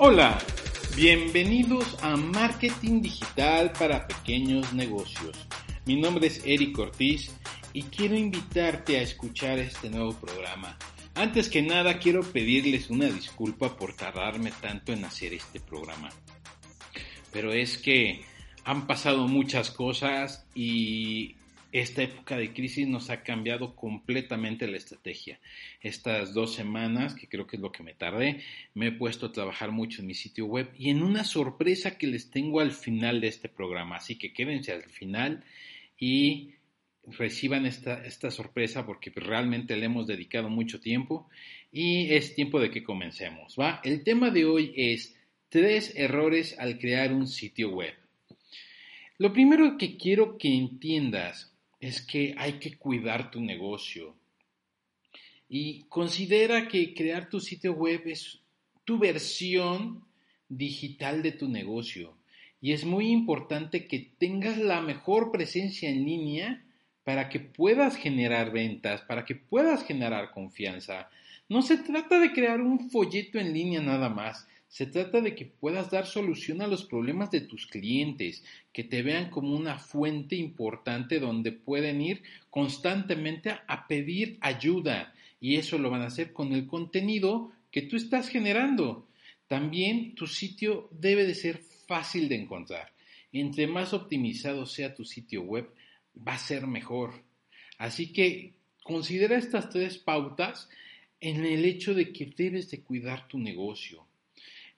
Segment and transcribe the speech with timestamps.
[0.00, 0.38] Hola,
[0.94, 5.36] bienvenidos a Marketing Digital para Pequeños Negocios.
[5.86, 7.34] Mi nombre es Eric Ortiz
[7.72, 10.78] y quiero invitarte a escuchar este nuevo programa.
[11.16, 16.10] Antes que nada quiero pedirles una disculpa por tardarme tanto en hacer este programa.
[17.32, 18.20] Pero es que
[18.64, 21.34] han pasado muchas cosas y
[21.72, 25.38] esta época de crisis nos ha cambiado completamente la estrategia.
[25.82, 28.40] Estas dos semanas, que creo que es lo que me tardé,
[28.74, 32.06] me he puesto a trabajar mucho en mi sitio web y en una sorpresa que
[32.06, 33.96] les tengo al final de este programa.
[33.96, 35.44] Así que quédense al final
[35.98, 36.54] y
[37.06, 41.28] reciban esta, esta sorpresa porque realmente le hemos dedicado mucho tiempo
[41.70, 43.56] y es tiempo de que comencemos.
[43.58, 43.80] ¿va?
[43.84, 45.16] El tema de hoy es
[45.50, 47.94] tres errores al crear un sitio web.
[49.18, 54.16] Lo primero que quiero que entiendas es que hay que cuidar tu negocio.
[55.48, 58.40] Y considera que crear tu sitio web es
[58.84, 60.04] tu versión
[60.48, 62.16] digital de tu negocio.
[62.60, 66.64] Y es muy importante que tengas la mejor presencia en línea
[67.04, 71.08] para que puedas generar ventas, para que puedas generar confianza.
[71.48, 74.46] No se trata de crear un folleto en línea nada más.
[74.68, 79.02] Se trata de que puedas dar solución a los problemas de tus clientes, que te
[79.02, 85.14] vean como una fuente importante donde pueden ir constantemente a pedir ayuda.
[85.40, 89.08] Y eso lo van a hacer con el contenido que tú estás generando.
[89.46, 92.92] También tu sitio debe de ser fácil de encontrar.
[93.32, 95.72] Entre más optimizado sea tu sitio web,
[96.16, 97.24] va a ser mejor.
[97.78, 100.68] Así que considera estas tres pautas
[101.20, 104.07] en el hecho de que debes de cuidar tu negocio.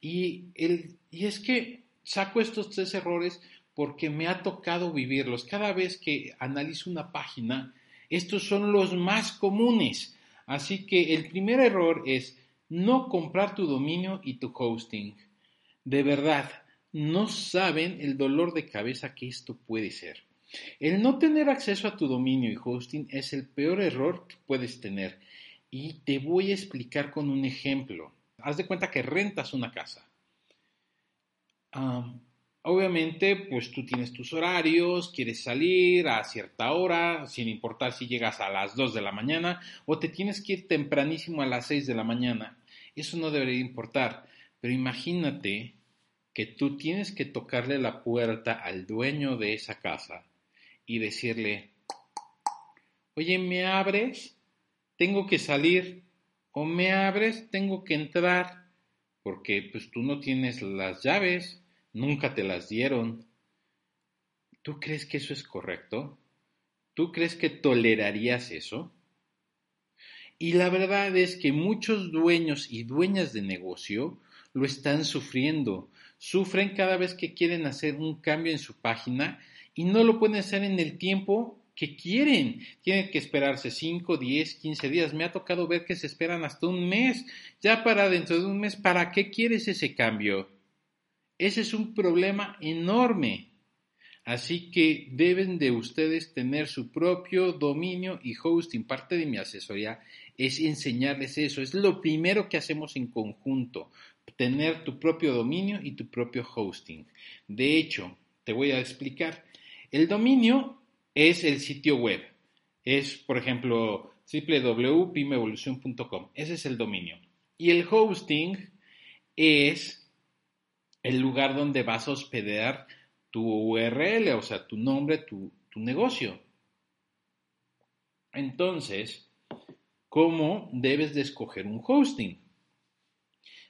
[0.01, 3.41] Y, el, y es que saco estos tres errores
[3.75, 5.45] porque me ha tocado vivirlos.
[5.45, 7.75] Cada vez que analizo una página,
[8.09, 10.17] estos son los más comunes.
[10.47, 12.37] Así que el primer error es
[12.69, 15.17] no comprar tu dominio y tu hosting.
[15.85, 16.51] De verdad,
[16.93, 20.25] no saben el dolor de cabeza que esto puede ser.
[20.81, 24.81] El no tener acceso a tu dominio y hosting es el peor error que puedes
[24.81, 25.21] tener.
[25.71, 28.13] Y te voy a explicar con un ejemplo.
[28.43, 30.07] Haz de cuenta que rentas una casa.
[32.63, 38.41] obviamente, pues tú tienes tus horarios, quieres salir a cierta hora, sin importar si llegas
[38.41, 41.87] a las 2 de la mañana o te tienes que ir tempranísimo a las 6
[41.87, 42.59] de la mañana.
[42.95, 44.27] Eso no debería importar.
[44.61, 45.75] Pero imagínate
[46.35, 50.25] que tú tienes que tocarle la puerta al dueño de esa casa
[50.87, 51.71] y decirle,
[53.15, 54.37] oye, ¿me abres?
[54.97, 56.03] Tengo que salir
[56.53, 58.71] o me abres, tengo que entrar,
[59.23, 61.63] porque pues tú no tienes las llaves,
[61.93, 63.27] nunca te las dieron.
[64.63, 66.19] ¿Tú crees que eso es correcto?
[66.95, 68.93] ¿Tú crees que tolerarías eso?
[70.39, 74.19] Y la verdad es que muchos dueños y dueñas de negocio
[74.53, 75.91] lo están sufriendo.
[76.19, 79.39] Sufren cada vez que quieren hacer un cambio en su página
[79.75, 82.61] y no lo pueden hacer en el tiempo que quieren.
[82.83, 85.15] Tienen que esperarse 5, 10, 15 días.
[85.15, 87.25] Me ha tocado ver que se esperan hasta un mes.
[87.63, 90.51] Ya para dentro de un mes, ¿para qué quieres ese cambio?
[91.39, 93.55] Ese es un problema enorme.
[94.27, 98.85] Así que deben de ustedes tener su propio dominio y hosting.
[98.85, 100.01] Parte de mi asesoría
[100.37, 101.63] es enseñarles eso.
[101.63, 103.91] Es lo primero que hacemos en conjunto.
[104.37, 107.07] Tener tu propio dominio y tu propio hosting.
[107.49, 109.47] De hecho, te voy a explicar.
[109.91, 110.80] El dominio
[111.15, 112.23] es el sitio web.
[112.85, 116.31] Es, por ejemplo, www.pimevolucion.com.
[116.35, 117.19] Ese es el dominio.
[117.59, 118.71] Y el hosting
[119.37, 120.11] es
[121.03, 122.87] el lugar donde vas a hospedar
[123.31, 126.41] tu URL, o sea, tu nombre, tu, tu negocio.
[128.33, 129.31] Entonces,
[130.09, 132.41] ¿cómo debes de escoger un hosting?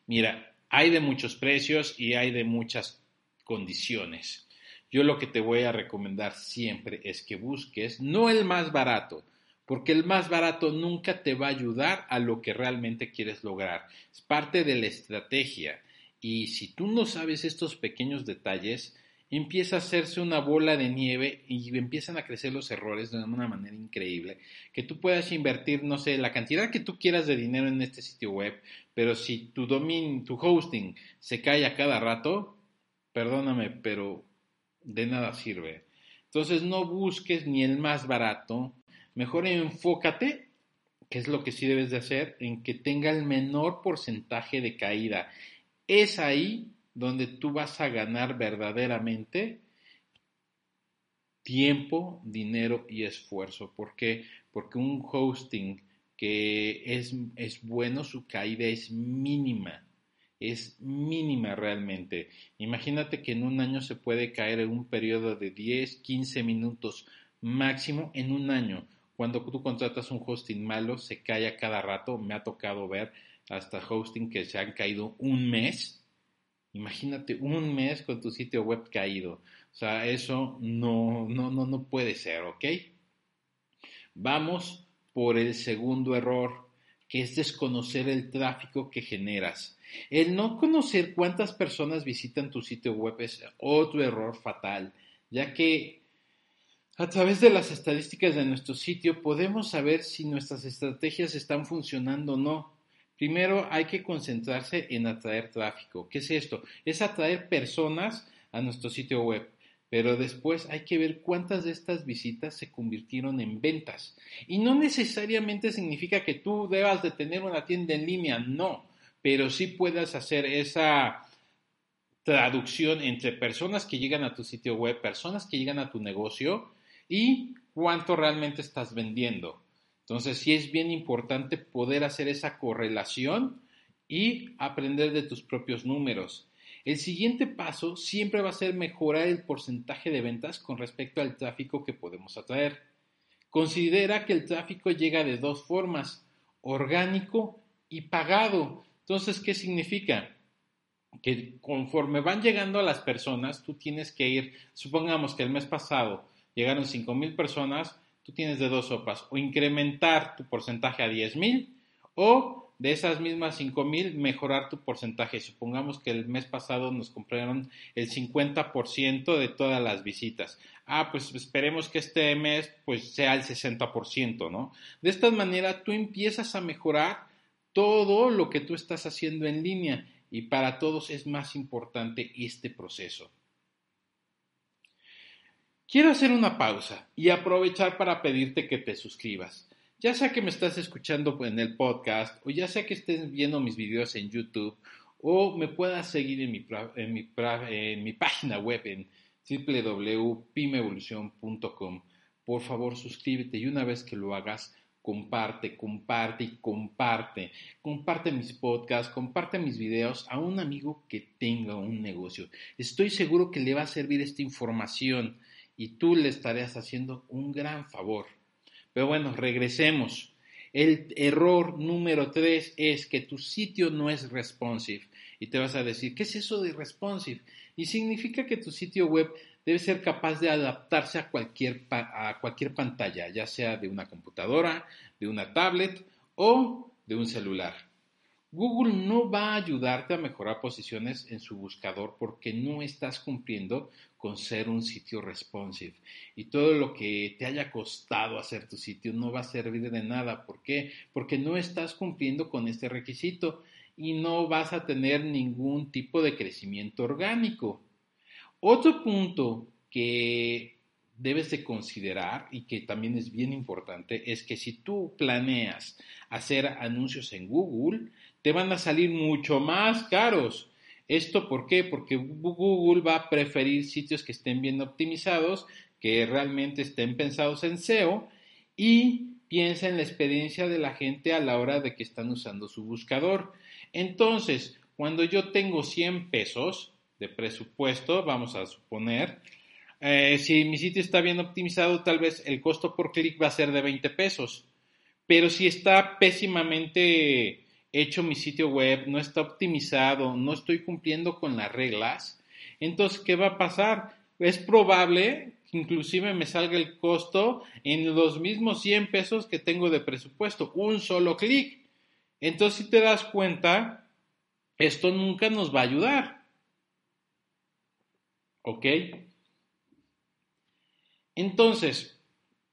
[0.07, 3.03] Mira, hay de muchos precios y hay de muchas
[3.45, 4.50] condiciones.
[4.91, 9.25] Yo lo que te voy a recomendar siempre es que busques no el más barato,
[9.67, 13.87] porque el más barato nunca te va a ayudar a lo que realmente quieres lograr.
[14.13, 15.81] Es parte de la estrategia.
[16.21, 18.97] Y si tú no sabes estos pequeños detalles,
[19.31, 23.47] empieza a hacerse una bola de nieve y empiezan a crecer los errores de una
[23.47, 24.39] manera increíble.
[24.73, 28.03] Que tú puedas invertir, no sé, la cantidad que tú quieras de dinero en este
[28.03, 28.61] sitio web,
[28.93, 32.57] pero si tu dominio, tu hosting se cae a cada rato,
[33.13, 34.25] perdóname, pero
[34.85, 35.85] de nada sirve.
[36.27, 38.73] Entonces no busques ni el más barato,
[39.15, 40.49] mejor enfócate,
[41.09, 44.77] que es lo que sí debes de hacer, en que tenga el menor porcentaje de
[44.77, 45.29] caída.
[45.89, 49.61] Es ahí donde tú vas a ganar verdaderamente
[51.43, 53.73] tiempo, dinero y esfuerzo.
[53.75, 54.25] ¿Por qué?
[54.53, 55.83] Porque un hosting
[56.17, 59.85] que es, es bueno, su caída es mínima.
[60.41, 62.31] Es mínima realmente.
[62.59, 67.07] Imagínate que en un año se puede caer en un periodo de 10, 15 minutos
[67.43, 68.87] máximo en un año.
[69.17, 72.17] Cuando tú contratas un hosting malo, se cae a cada rato.
[72.17, 73.13] Me ha tocado ver
[73.51, 76.03] hasta hosting que se han caído un mes.
[76.73, 79.35] Imagínate un mes con tu sitio web caído.
[79.35, 82.65] O sea, eso no, no, no, no puede ser, ¿ok?
[84.15, 86.70] Vamos por el segundo error,
[87.11, 89.77] que es desconocer el tráfico que generas.
[90.11, 94.95] El no conocer cuántas personas visitan tu sitio web es otro error fatal,
[95.29, 96.03] ya que
[96.97, 102.35] a través de las estadísticas de nuestro sitio podemos saber si nuestras estrategias están funcionando
[102.35, 102.77] o no.
[103.19, 106.09] Primero hay que concentrarse en atraer tráfico.
[106.09, 106.63] ¿Qué es esto?
[106.85, 109.51] Es atraer personas a nuestro sitio web
[109.91, 114.17] pero después hay que ver cuántas de estas visitas se convirtieron en ventas.
[114.47, 118.87] Y no necesariamente significa que tú debas de tener una tienda en línea, no,
[119.21, 121.27] pero sí puedas hacer esa
[122.23, 126.73] traducción entre personas que llegan a tu sitio web, personas que llegan a tu negocio
[127.09, 129.61] y cuánto realmente estás vendiendo.
[130.03, 133.61] Entonces sí es bien importante poder hacer esa correlación
[134.07, 136.50] y aprender de tus propios números.
[136.85, 141.37] El siguiente paso siempre va a ser mejorar el porcentaje de ventas con respecto al
[141.37, 142.81] tráfico que podemos atraer.
[143.51, 146.27] Considera que el tráfico llega de dos formas,
[146.63, 148.85] orgánico y pagado.
[149.01, 150.37] Entonces, ¿qué significa?
[151.23, 155.67] Que conforme van llegando a las personas, tú tienes que ir, supongamos que el mes
[155.67, 161.69] pasado llegaron 5.000 personas, tú tienes de dos sopas, o incrementar tu porcentaje a 10.000
[162.15, 165.39] o de esas mismas 5000 mejorar tu porcentaje.
[165.39, 170.59] Supongamos que el mes pasado nos compraron el 50% de todas las visitas.
[170.87, 174.73] Ah, pues esperemos que este mes pues sea el 60%, ¿no?
[175.03, 177.29] De esta manera tú empiezas a mejorar
[177.75, 182.71] todo lo que tú estás haciendo en línea y para todos es más importante este
[182.71, 183.31] proceso.
[185.87, 189.69] Quiero hacer una pausa y aprovechar para pedirte que te suscribas
[190.01, 193.61] ya sea que me estás escuchando en el podcast o ya sea que estés viendo
[193.61, 194.79] mis videos en YouTube
[195.21, 196.67] o me puedas seguir en mi,
[196.97, 199.11] en mi, en mi página web en
[199.49, 202.03] www.pimevolucion.com.
[202.45, 207.53] Por favor, suscríbete y una vez que lo hagas, comparte, comparte y comparte.
[207.83, 212.49] Comparte mis podcasts, comparte mis videos a un amigo que tenga un negocio.
[212.79, 215.37] Estoy seguro que le va a servir esta información
[215.77, 218.40] y tú le estarás haciendo un gran favor.
[218.93, 220.33] Pero bueno, regresemos.
[220.73, 225.09] El error número tres es que tu sitio no es responsive.
[225.39, 227.41] Y te vas a decir, ¿qué es eso de responsive?
[227.77, 229.31] Y significa que tu sitio web
[229.65, 234.87] debe ser capaz de adaptarse a cualquier, a cualquier pantalla, ya sea de una computadora,
[235.19, 236.05] de una tablet
[236.37, 237.90] o de un celular.
[238.53, 243.91] Google no va a ayudarte a mejorar posiciones en su buscador porque no estás cumpliendo
[244.17, 245.95] con ser un sitio responsive.
[246.35, 250.03] Y todo lo que te haya costado hacer tu sitio no va a servir de
[250.03, 250.47] nada.
[250.47, 250.93] ¿Por qué?
[251.13, 253.63] Porque no estás cumpliendo con este requisito
[253.97, 257.83] y no vas a tener ningún tipo de crecimiento orgánico.
[258.59, 260.81] Otro punto que
[261.17, 265.99] debes de considerar y que también es bien importante es que si tú planeas
[266.31, 268.11] hacer anuncios en Google,
[268.43, 270.71] te van a salir mucho más caros.
[271.09, 271.85] ¿Esto por qué?
[271.85, 275.67] Porque Google va a preferir sitios que estén bien optimizados,
[276.01, 278.29] que realmente estén pensados en SEO
[278.77, 282.69] y piensa en la experiencia de la gente a la hora de que están usando
[282.69, 283.53] su buscador.
[283.93, 289.41] Entonces, cuando yo tengo 100 pesos de presupuesto, vamos a suponer,
[290.01, 293.51] eh, si mi sitio está bien optimizado, tal vez el costo por clic va a
[293.51, 294.65] ser de 20 pesos.
[295.27, 301.57] Pero si está pésimamente hecho mi sitio web, no está optimizado, no estoy cumpliendo con
[301.57, 302.41] las reglas,
[302.81, 304.17] entonces, ¿qué va a pasar?
[304.39, 309.91] Es probable que inclusive me salga el costo en los mismos 100 pesos que tengo
[309.91, 311.79] de presupuesto, un solo clic.
[312.41, 314.09] Entonces, si te das cuenta,
[314.79, 316.47] esto nunca nos va a ayudar.
[318.63, 318.87] ¿Ok?
[321.35, 322.19] Entonces,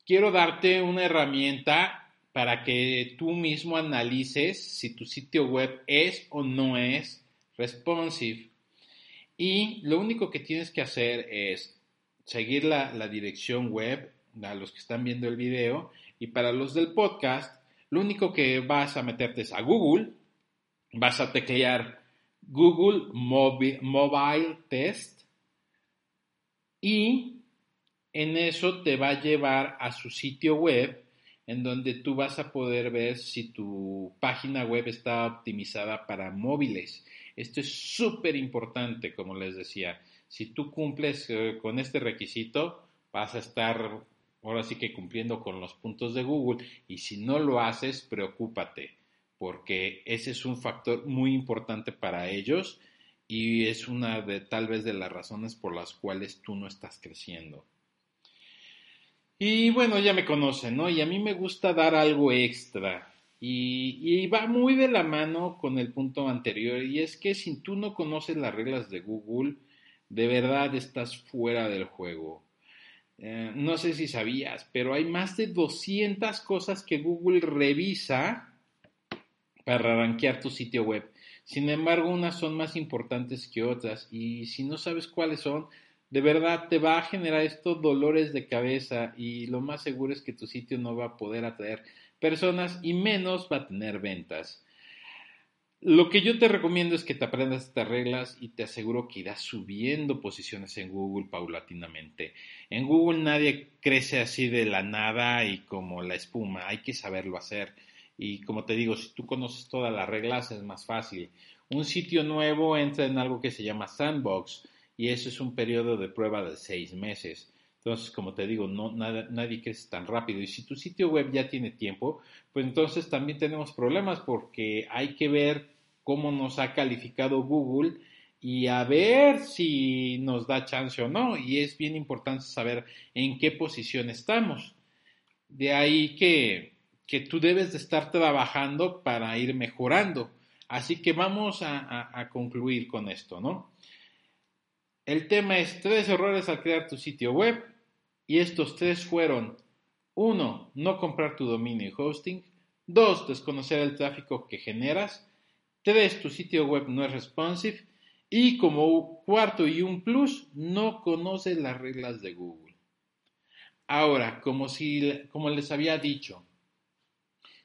[0.06, 2.07] quiero darte una herramienta
[2.38, 7.26] para que tú mismo analices si tu sitio web es o no es
[7.58, 8.52] responsive.
[9.36, 11.82] Y lo único que tienes que hacer es
[12.26, 14.14] seguir la, dirección web
[14.44, 15.92] a los que están viendo el video.
[16.20, 20.12] Y para los del podcast, lo único que vas a meterte es a Google,
[20.94, 22.04] vas a teclear
[22.44, 25.24] Google Mobile, Mobile Test.
[26.82, 27.38] Y
[28.14, 31.07] en eso te va a llevar a su sitio web
[31.48, 37.06] en donde tú vas a poder ver si tu página web está optimizada para móviles.
[37.38, 40.02] Esto es súper importante, como les decía.
[40.28, 44.04] Si tú cumples eh, con este requisito, vas a estar
[44.44, 48.92] ahora sí que cumpliendo con los puntos de Google y si no lo haces, preocúpate,
[49.38, 52.80] porque ese es un factor muy importante para ellos
[53.28, 57.00] y es una de tal vez de las razones por las cuales tú no estás
[57.02, 57.66] creciendo.
[59.40, 60.90] Y bueno, ya me conocen, ¿no?
[60.90, 63.14] Y a mí me gusta dar algo extra.
[63.40, 66.82] Y, y, va muy de la mano con el punto anterior.
[66.84, 69.58] Y es que si tú no conoces las reglas de Google,
[70.10, 72.44] de verdad estás fuera del juego.
[73.20, 78.54] Eh, no sé si sabías, pero hay más de 200 cosas que Google revisa
[79.66, 81.12] para rankear tu sitio web.
[81.44, 85.68] Sin embargo, unas son más importantes que otras y si no sabes cuáles son,
[86.10, 90.22] de verdad te va a generar estos dolores de cabeza y lo más seguro es
[90.22, 91.84] que tu sitio no va a poder atraer
[92.20, 94.64] personas y menos va a tener ventas.
[95.80, 99.20] Lo que yo te recomiendo es que te aprendas estas reglas y te aseguro que
[99.20, 102.34] irás subiendo posiciones en Google paulatinamente.
[102.72, 107.38] En Google nadie crece así de la nada y como la espuma, hay que saberlo
[107.38, 107.76] hacer.
[108.18, 111.30] Y como te digo, si tú conoces todas las reglas es más fácil.
[111.70, 115.96] Un sitio nuevo entra en algo que se llama sandbox y eso es un periodo
[115.96, 117.54] de prueba de seis meses.
[117.78, 120.42] Entonces, como te digo, no, nadie crece tan rápido.
[120.42, 122.20] Y si tu sitio web ya tiene tiempo,
[122.52, 125.70] pues entonces también tenemos problemas porque hay que ver
[126.04, 127.94] cómo nos ha calificado Google
[128.42, 131.38] y a ver si nos da chance o no.
[131.38, 134.76] Y es bien importante saber en qué posición estamos.
[135.48, 136.74] De ahí que,
[137.06, 140.32] que tú debes de estar trabajando para ir mejorando.
[140.68, 143.72] Así que vamos a, a concluir con esto, ¿no?
[145.08, 147.64] El tema es tres errores al crear tu sitio web
[148.28, 149.56] y estos tres fueron
[150.16, 152.44] uno, no comprar tu dominio y hosting,
[152.88, 155.26] dos, desconocer el tráfico que generas,
[155.82, 157.88] tres, tu sitio web no es responsive
[158.30, 162.76] y como cuarto y un plus, no conoces las reglas de Google.
[163.88, 166.46] Ahora, como, si, como les había dicho,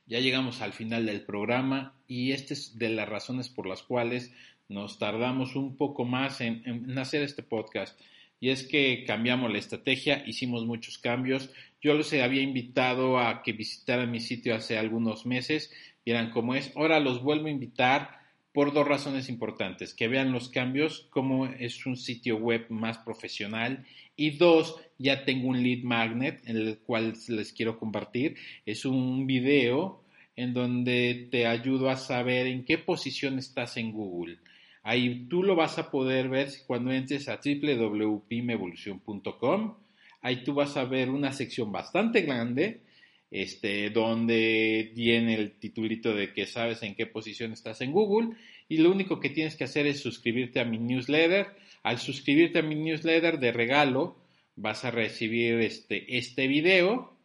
[0.07, 4.33] ya llegamos al final del programa y esta es de las razones por las cuales
[4.69, 7.99] nos tardamos un poco más en, hacer este podcast.
[8.41, 11.51] Y es que cambiamos la estrategia, hicimos muchos cambios.
[11.81, 15.73] Yo los había invitado a que visitaran mi sitio hace algunos meses,
[16.05, 16.73] vieran cómo es.
[16.77, 21.87] Ahora los vuelvo a invitar por dos razones importantes, que vean los cambios, cómo es
[21.87, 27.15] un sitio web más profesional y dos, ya tengo un lead magnet en el cual
[27.29, 28.37] les quiero compartir.
[28.67, 30.05] Es un video
[30.37, 34.39] en donde te ayudo a saber en qué posición estás en Google.
[34.83, 39.77] Ahí tú lo vas a poder ver cuando entres a www.pimevolucion.com.
[40.21, 42.81] Ahí tú vas a ver una sección bastante grande,
[43.31, 48.37] este, donde tiene el titulito de que sabes en qué posición estás en Google
[48.69, 51.49] y lo único que tienes que hacer es suscribirte a mi newsletter.
[51.83, 54.17] Al suscribirte a mi newsletter de regalo
[54.57, 57.17] vas a recibir este, este video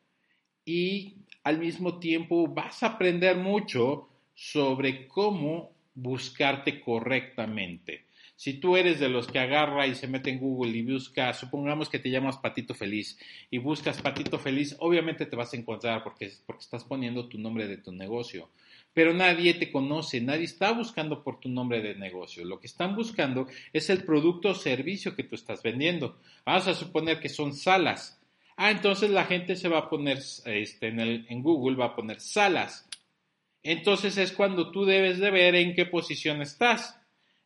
[0.65, 8.05] y al mismo tiempo vas a aprender mucho sobre cómo buscarte correctamente.
[8.35, 11.89] Si tú eres de los que agarra y se mete en Google y busca, supongamos
[11.89, 13.17] que te llamas Patito Feliz
[13.49, 17.67] y buscas Patito Feliz, obviamente te vas a encontrar porque, porque estás poniendo tu nombre
[17.67, 18.51] de tu negocio.
[18.93, 22.45] Pero nadie te conoce, nadie está buscando por tu nombre de negocio.
[22.45, 26.19] Lo que están buscando es el producto o servicio que tú estás vendiendo.
[26.45, 28.21] Vamos a suponer que son salas.
[28.55, 31.95] Ah, entonces la gente se va a poner este, en, el, en Google, va a
[31.95, 32.87] poner salas
[33.71, 36.97] entonces es cuando tú debes de ver en qué posición estás.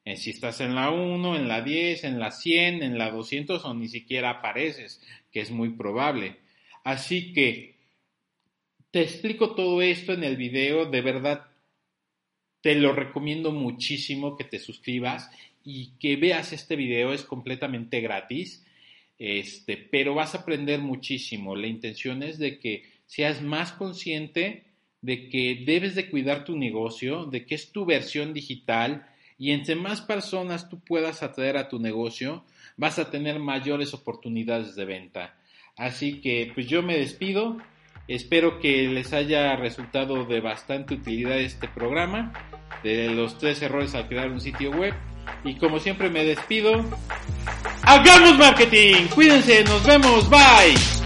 [0.05, 3.65] En si estás en la 1, en la 10, en la 100, en la 200
[3.65, 5.01] o ni siquiera apareces,
[5.31, 6.37] que es muy probable.
[6.83, 7.75] Así que
[8.91, 11.47] te explico todo esto en el video, de verdad
[12.61, 15.31] te lo recomiendo muchísimo que te suscribas
[15.63, 18.63] y que veas este video, es completamente gratis.
[19.17, 21.55] Este, pero vas a aprender muchísimo.
[21.55, 24.70] La intención es de que seas más consciente
[25.01, 29.75] de que debes de cuidar tu negocio, de que es tu versión digital y entre
[29.75, 32.43] más personas tú puedas atraer a tu negocio,
[32.77, 35.35] vas a tener mayores oportunidades de venta.
[35.75, 37.57] Así que pues yo me despido,
[38.07, 42.33] espero que les haya resultado de bastante utilidad este programa,
[42.83, 44.93] de los tres errores al crear un sitio web
[45.43, 46.85] y como siempre me despido.
[47.83, 49.07] ¡Hagamos marketing!
[49.13, 51.00] Cuídense, nos vemos, bye.